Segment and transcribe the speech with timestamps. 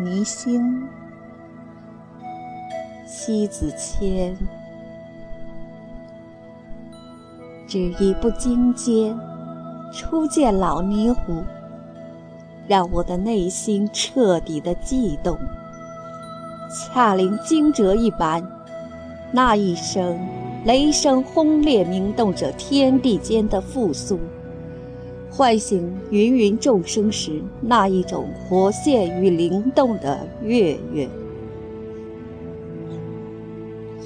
[0.00, 0.88] 泥星。
[3.06, 4.34] 西子谦，
[7.66, 9.18] 只一步经间，
[9.92, 11.42] 初见老泥壶，
[12.66, 15.38] 让我的内心彻底的悸动，
[16.70, 18.42] 恰临惊蛰一般，
[19.32, 20.18] 那一声
[20.64, 24.18] 雷声轰烈，鸣动着天地间的复苏，
[25.40, 31.08] 唤醒芸芸众生时那一种活现与灵动的跃跃。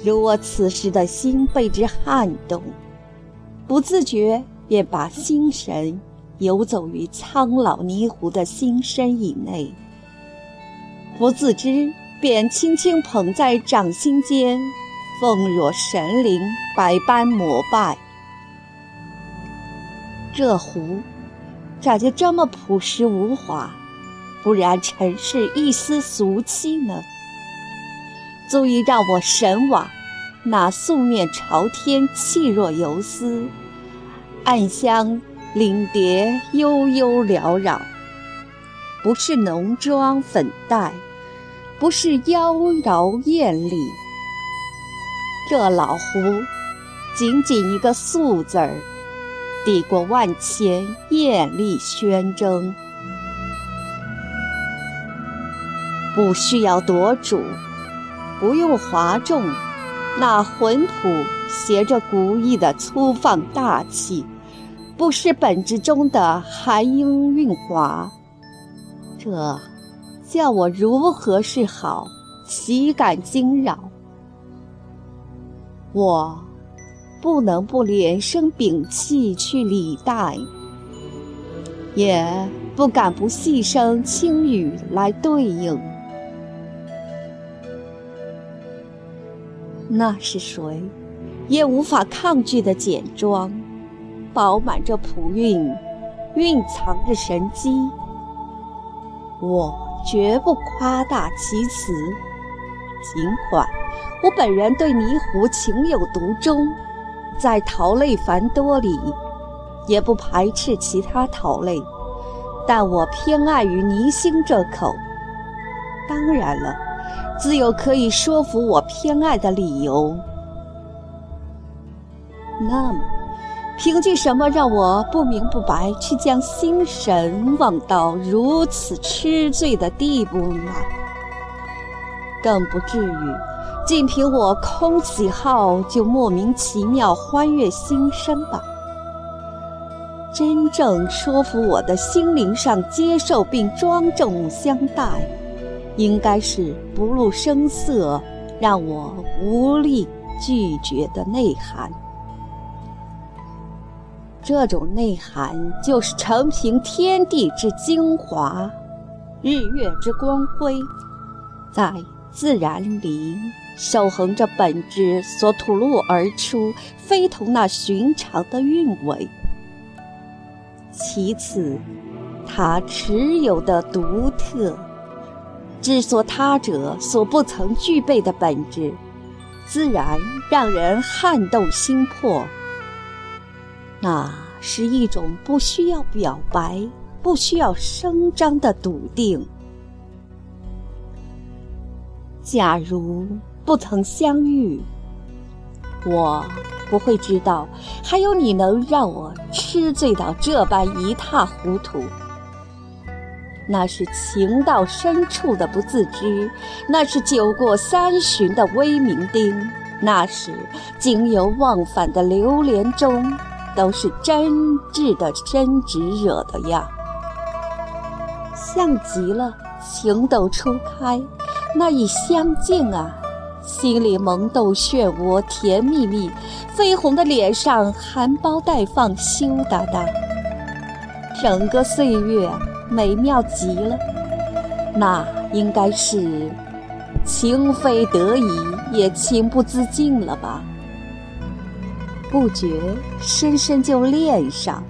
[0.01, 2.63] 如我此时的心被之撼动，
[3.67, 5.99] 不自觉便把心神
[6.37, 9.73] 游走于苍老泥壶的心身以内，
[11.17, 11.91] 不自知
[12.21, 14.57] 便轻轻捧在掌心间，
[15.19, 16.39] 奉若神灵，
[16.77, 17.97] 百般膜拜。
[20.33, 20.99] 这壶
[21.81, 23.69] 咋就这么朴实无华，
[24.43, 27.01] 不染尘世一丝俗气呢？
[28.49, 29.87] 足以让我神往。
[30.47, 33.47] 那素面朝天，气若游丝；
[34.43, 35.19] 暗香
[35.55, 37.81] 凛蝶，悠悠缭绕。
[39.03, 40.91] 不是浓妆粉黛，
[41.79, 43.75] 不是妖娆艳丽，
[45.49, 45.99] 这老胡
[47.15, 48.75] 仅仅一个素字儿，
[49.65, 52.73] 抵过万千艳丽宣征。
[56.15, 57.41] 不需要夺主，
[58.39, 59.43] 不用哗众。
[60.17, 64.25] 那浑朴携着古意的粗放大气，
[64.95, 68.09] 不失本质中的含英韵华。
[69.17, 69.59] 这
[70.25, 72.07] 叫我如何是好？
[72.47, 73.77] 岂敢惊扰？
[75.91, 76.39] 我
[77.25, 80.37] 不能不连声屏气去礼待，
[81.95, 82.23] 也
[82.75, 85.75] 不敢不细声轻语来对应。
[89.89, 90.79] 那是谁，
[91.47, 93.51] 也无法抗拒的简装，
[94.31, 95.75] 饱满着朴韵，
[96.35, 97.71] 蕴藏着神机。
[99.41, 99.73] 我
[100.05, 101.91] 绝不夸大其词，
[103.01, 103.67] 尽管
[104.21, 106.67] 我本人对泥壶情有独钟，
[107.37, 108.99] 在陶类繁多里，
[109.87, 111.81] 也不排斥其他陶类，
[112.67, 114.93] 但我偏爱于泥星这口。
[116.07, 116.75] 当然了。
[117.37, 120.17] 自有可以说服我偏爱的理由。
[122.61, 122.99] 那么，
[123.77, 130.71] 凭据什么让我不明不白去将心神忘到如此痴醉的地步呢？
[132.41, 133.35] 更不至于，
[133.85, 138.61] 仅凭我空喜好就莫名其妙欢悦心生吧。
[140.33, 145.25] 真正说服我的心灵上接受并庄重相待。
[145.97, 148.21] 应该是不露声色，
[148.59, 150.05] 让我无力
[150.45, 151.89] 拒绝的内涵。
[154.43, 158.69] 这种内涵，就是承平天地之精华，
[159.41, 160.75] 日月之光辉，
[161.71, 161.93] 在
[162.29, 163.37] 自然里
[163.75, 169.27] 守恒着本质所吐露而出，非同那寻常的韵味。
[170.91, 171.77] 其次，
[172.47, 174.77] 它持有的独特。
[175.81, 178.91] 之所他者所不曾具备的本质，
[179.67, 180.17] 自然
[180.49, 182.43] 让人撼动心魄。
[183.99, 186.81] 那是一种不需要表白、
[187.21, 189.47] 不需要声张的笃定。
[192.41, 193.27] 假如
[193.65, 194.79] 不曾相遇，
[196.05, 196.45] 我
[196.89, 197.67] 不会知道
[198.03, 202.03] 还有你能让我痴醉到这般一塌糊涂。
[203.67, 206.51] 那是情到深处的不自知，
[206.87, 209.67] 那是酒过三巡的微酩酊，
[209.99, 210.53] 那是
[210.99, 213.33] 经由忘返的流连中，
[213.75, 214.51] 都是真
[214.93, 216.87] 挚的真执惹的呀。
[218.53, 219.51] 像极了
[219.83, 221.19] 情窦初开，
[221.75, 223.11] 那一相敬啊，
[223.65, 226.29] 心里萌动漩涡，甜蜜蜜，
[226.77, 230.05] 绯红的脸上含苞待放，羞答答，
[231.41, 232.49] 整个岁月。
[232.87, 233.97] 美妙极了，
[234.93, 236.51] 那应该是
[237.25, 238.47] 情非得已，
[238.91, 240.61] 也情不自禁了吧？
[242.29, 242.79] 不觉
[243.19, 244.83] 深深就恋上，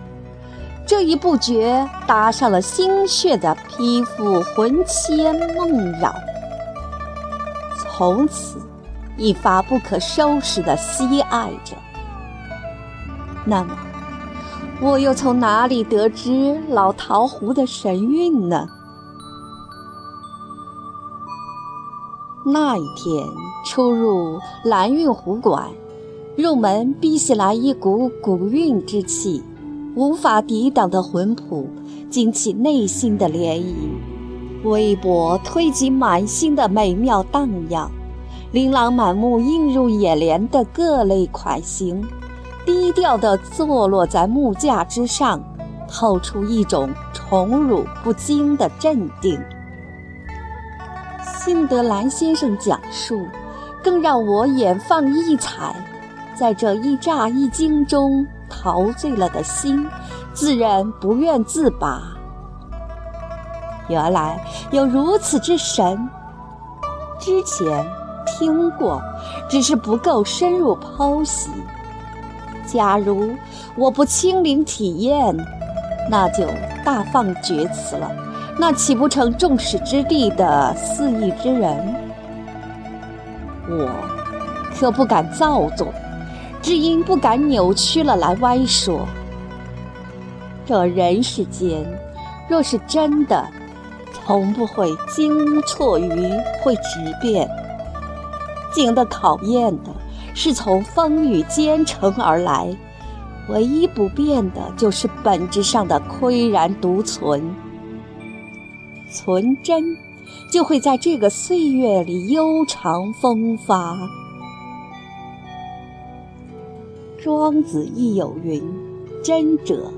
[0.85, 6.13] 这一不觉搭上了心血的皮肤，魂牵梦绕，
[7.97, 8.59] 从此
[9.17, 11.75] 一发不可收拾的喜爱着。
[13.45, 13.77] 那么。
[14.81, 18.67] 我又从哪里得知老桃壶的神韵呢？
[22.45, 23.25] 那一天
[23.65, 25.69] 出入蓝韵湖馆，
[26.37, 29.41] 入门逼袭来一股古韵之气，
[29.95, 31.63] 无法抵挡的魂魄，
[32.09, 33.73] 惊起内心的涟漪。
[34.65, 37.89] 微博推及满心的美妙荡漾，
[38.51, 42.03] 琳琅满目映入眼帘的各类款型，
[42.65, 45.41] 低调地坐落在木架之上，
[45.87, 49.39] 透出一种宠辱不惊的镇定。
[51.23, 53.21] 辛德兰先生讲述，
[53.83, 55.75] 更让我眼放异彩，
[56.35, 59.85] 在这一乍一惊中陶醉了的心，
[60.33, 62.01] 自然不愿自拔。
[63.87, 64.39] 原来
[64.71, 66.09] 有如此之神，
[67.19, 67.85] 之前
[68.25, 69.01] 听过，
[69.47, 71.49] 只是不够深入剖析。
[72.65, 73.29] 假如
[73.75, 75.35] 我不亲临体验，
[76.09, 76.47] 那就
[76.83, 78.11] 大放厥词了。
[78.57, 81.95] 那岂不成众矢之的的肆意之人？
[83.67, 83.89] 我
[84.73, 85.93] 可不敢造作，
[86.61, 89.05] 只因不敢扭曲了来歪说。
[90.65, 91.85] 这人世间，
[92.49, 93.45] 若是真的，
[94.25, 96.09] 从不会惊错于
[96.63, 96.81] 会质
[97.21, 97.47] 变，
[98.73, 99.91] 经得考验的
[100.33, 102.75] 是从风雨兼程而来，
[103.49, 107.53] 唯一不变的就是本质上的岿然独存。
[109.13, 109.95] 纯真，
[110.51, 113.95] 就会在这个岁月里悠长风发。
[117.21, 118.59] 庄子亦有云
[119.23, 119.91] ：“真者，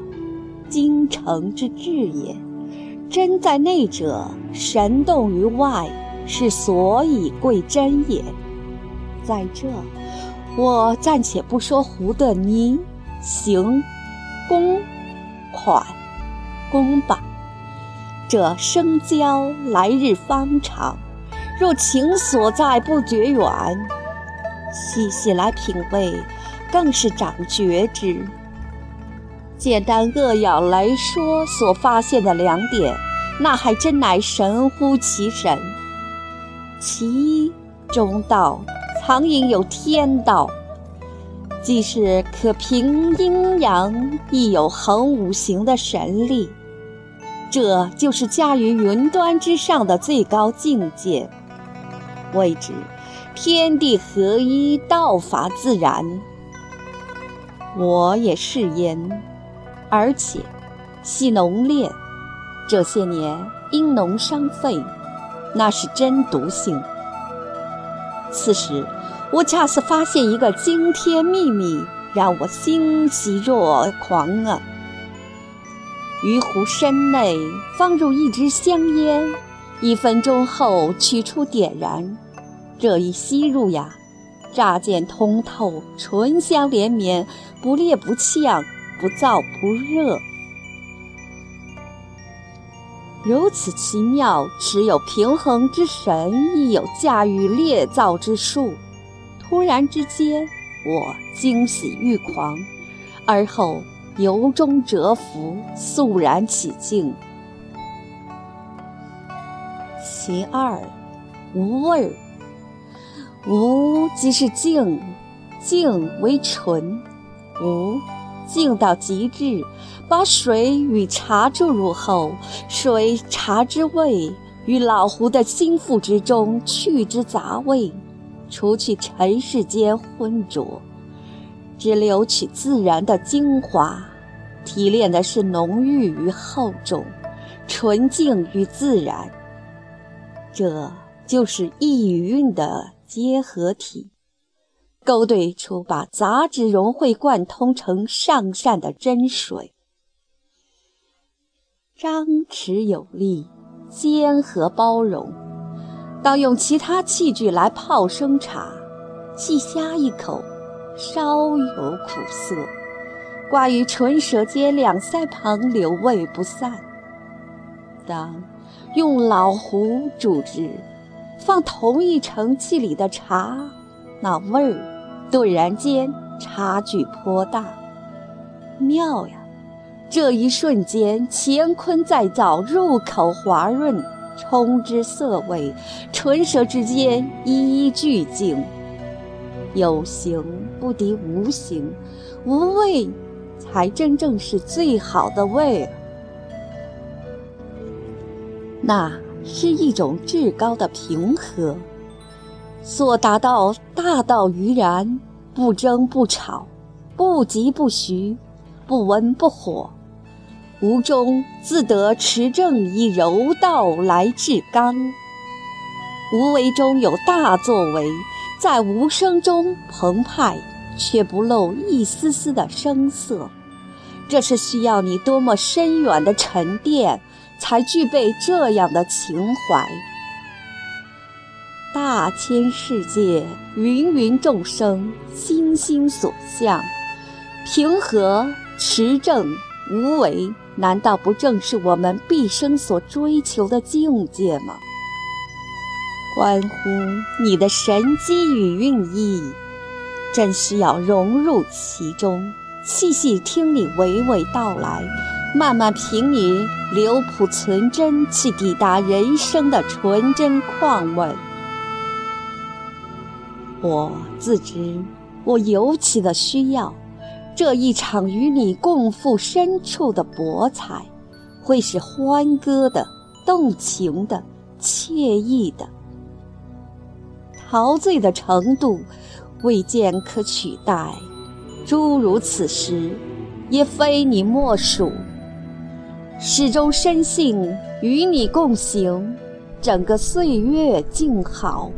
[0.68, 2.36] 精诚之至也。
[3.10, 5.90] 真在内者，神动于外，
[6.26, 8.24] 是所以贵真也。”
[9.24, 9.68] 在这，
[10.58, 12.80] 我暂且不说胡的泥、
[13.22, 13.84] 行、
[14.48, 14.80] 公、
[15.54, 15.86] 款、
[16.72, 17.22] 公吧。
[18.30, 20.98] 这生交来日方长，
[21.60, 23.50] 若情所在不绝远，
[24.74, 26.14] 细细来品味，
[26.72, 28.28] 更是长觉知。
[29.58, 32.96] 简单扼要来说，所发现的两点，
[33.40, 35.58] 那还真乃神乎其神。
[36.80, 37.52] 其一，
[37.88, 38.62] 中道
[39.02, 40.48] 藏隐有天道，
[41.64, 46.48] 既是可平阴阳，亦有恒五行的神力。
[47.50, 51.28] 这就是驾于云端之上的最高境界，
[52.34, 52.74] 谓之
[53.34, 56.06] 天地合一，道法自然。
[57.76, 59.24] 我也是焉，
[59.90, 60.40] 而且
[61.04, 61.92] 系浓烈，
[62.68, 63.38] 这些年
[63.72, 64.84] 因农伤肺，
[65.54, 66.82] 那是真毒性。
[68.32, 68.86] 此时，
[69.32, 74.60] 我恰似发现一个惊天秘密，让我欣喜若狂啊！
[76.24, 77.38] 于壶身内
[77.78, 79.24] 放入一支香烟，
[79.82, 82.18] 一分钟后取出点燃。
[82.80, 83.96] 这一吸入呀，
[84.52, 87.26] 乍见通透，醇香连绵，
[87.62, 88.64] 不烈不呛，
[89.00, 90.20] 不燥不热。
[93.24, 98.74] 如此奇妙，只有平衡之神，亦有驾驭烈燥之术。
[99.40, 100.48] 突然之间，
[100.86, 102.58] 我惊喜欲狂，
[103.26, 103.82] 而后。
[104.18, 107.14] 由衷折服，肃然起敬。
[110.04, 110.82] 其二，
[111.54, 112.12] 无味儿。
[113.48, 115.00] 无即是静，
[115.62, 117.00] 静为纯。
[117.62, 118.00] 无，
[118.48, 119.64] 静到极致，
[120.10, 122.32] 把水与茶注入后，
[122.68, 124.34] 水茶之味
[124.66, 127.92] 与老壶的心腹之中去之杂味，
[128.50, 130.82] 除去尘世间浑浊。
[131.78, 134.04] 只留取自然的精华，
[134.66, 137.06] 提炼的是浓郁与厚重，
[137.68, 139.30] 纯净与自然。
[140.52, 140.92] 这
[141.28, 144.10] 就是意与韵的结合体，
[145.08, 149.74] 勾兑出把杂质融会贯通成上善的真水。
[151.98, 153.48] 张弛有力，
[153.90, 155.34] 坚和包容。
[156.22, 158.70] 当用其他器具来泡生茶，
[159.38, 160.44] 细呷一口。
[160.98, 162.56] 稍有苦涩，
[163.50, 166.84] 挂于唇舌间两腮旁，留味不散。
[168.06, 168.44] 当
[168.96, 170.70] 用老壶煮之，
[171.40, 173.58] 放同一盛器里的茶，
[174.20, 174.97] 那味儿
[175.32, 177.66] 顿然间差距颇大。
[178.78, 179.34] 妙呀！
[180.10, 184.02] 这一瞬间，乾坤再造，入口滑润，
[184.38, 185.74] 充之色味，
[186.14, 188.64] 唇舌之间一一俱净。
[189.74, 190.42] 有形
[190.80, 191.94] 不敌无形，
[192.46, 193.10] 无味
[193.60, 195.90] 才真正是最好的味儿。
[198.82, 199.12] 那
[199.44, 201.76] 是一种至高的平和，
[202.90, 205.20] 所达到大道于然，
[205.54, 206.66] 不争不吵，
[207.18, 208.38] 不疾不徐，
[208.88, 209.90] 不温不火，
[210.80, 214.96] 无中自得持正以柔道来治刚。
[216.34, 218.10] 无为中有大作为，
[218.58, 220.58] 在无声中澎湃，
[220.98, 223.50] 却不露一丝丝的声色。
[224.30, 227.20] 这是需要你多么深远的沉淀，
[227.60, 229.86] 才具备这样的情怀。
[232.00, 233.44] 大千世界，
[233.76, 236.80] 芸芸众生，心心所向，
[237.66, 239.52] 平和、持正、
[239.90, 244.76] 无为，难道不正是我们毕生所追求的境界吗？
[246.36, 246.90] 关乎
[247.44, 249.42] 你的神机与韵意，
[250.32, 255.04] 真需要融入其中，细细听你娓娓道来，
[255.56, 256.64] 慢慢凭你
[256.94, 261.28] 留朴存真去抵达人生的纯真况味。
[263.82, 265.00] 我自知，
[265.46, 266.94] 我尤其的需要
[267.56, 271.06] 这一场与你共赴深处的博彩，
[271.62, 273.06] 会是欢歌的、
[273.46, 274.44] 动情的、
[274.80, 275.88] 惬意的，
[277.70, 279.00] 陶醉的程度
[279.64, 281.14] 未见可取代。
[281.86, 283.12] 诸如此时，
[283.70, 285.12] 也非你莫属。
[286.40, 287.60] 始终深信
[288.02, 289.36] 与你共行，
[289.82, 291.92] 整个岁月静好。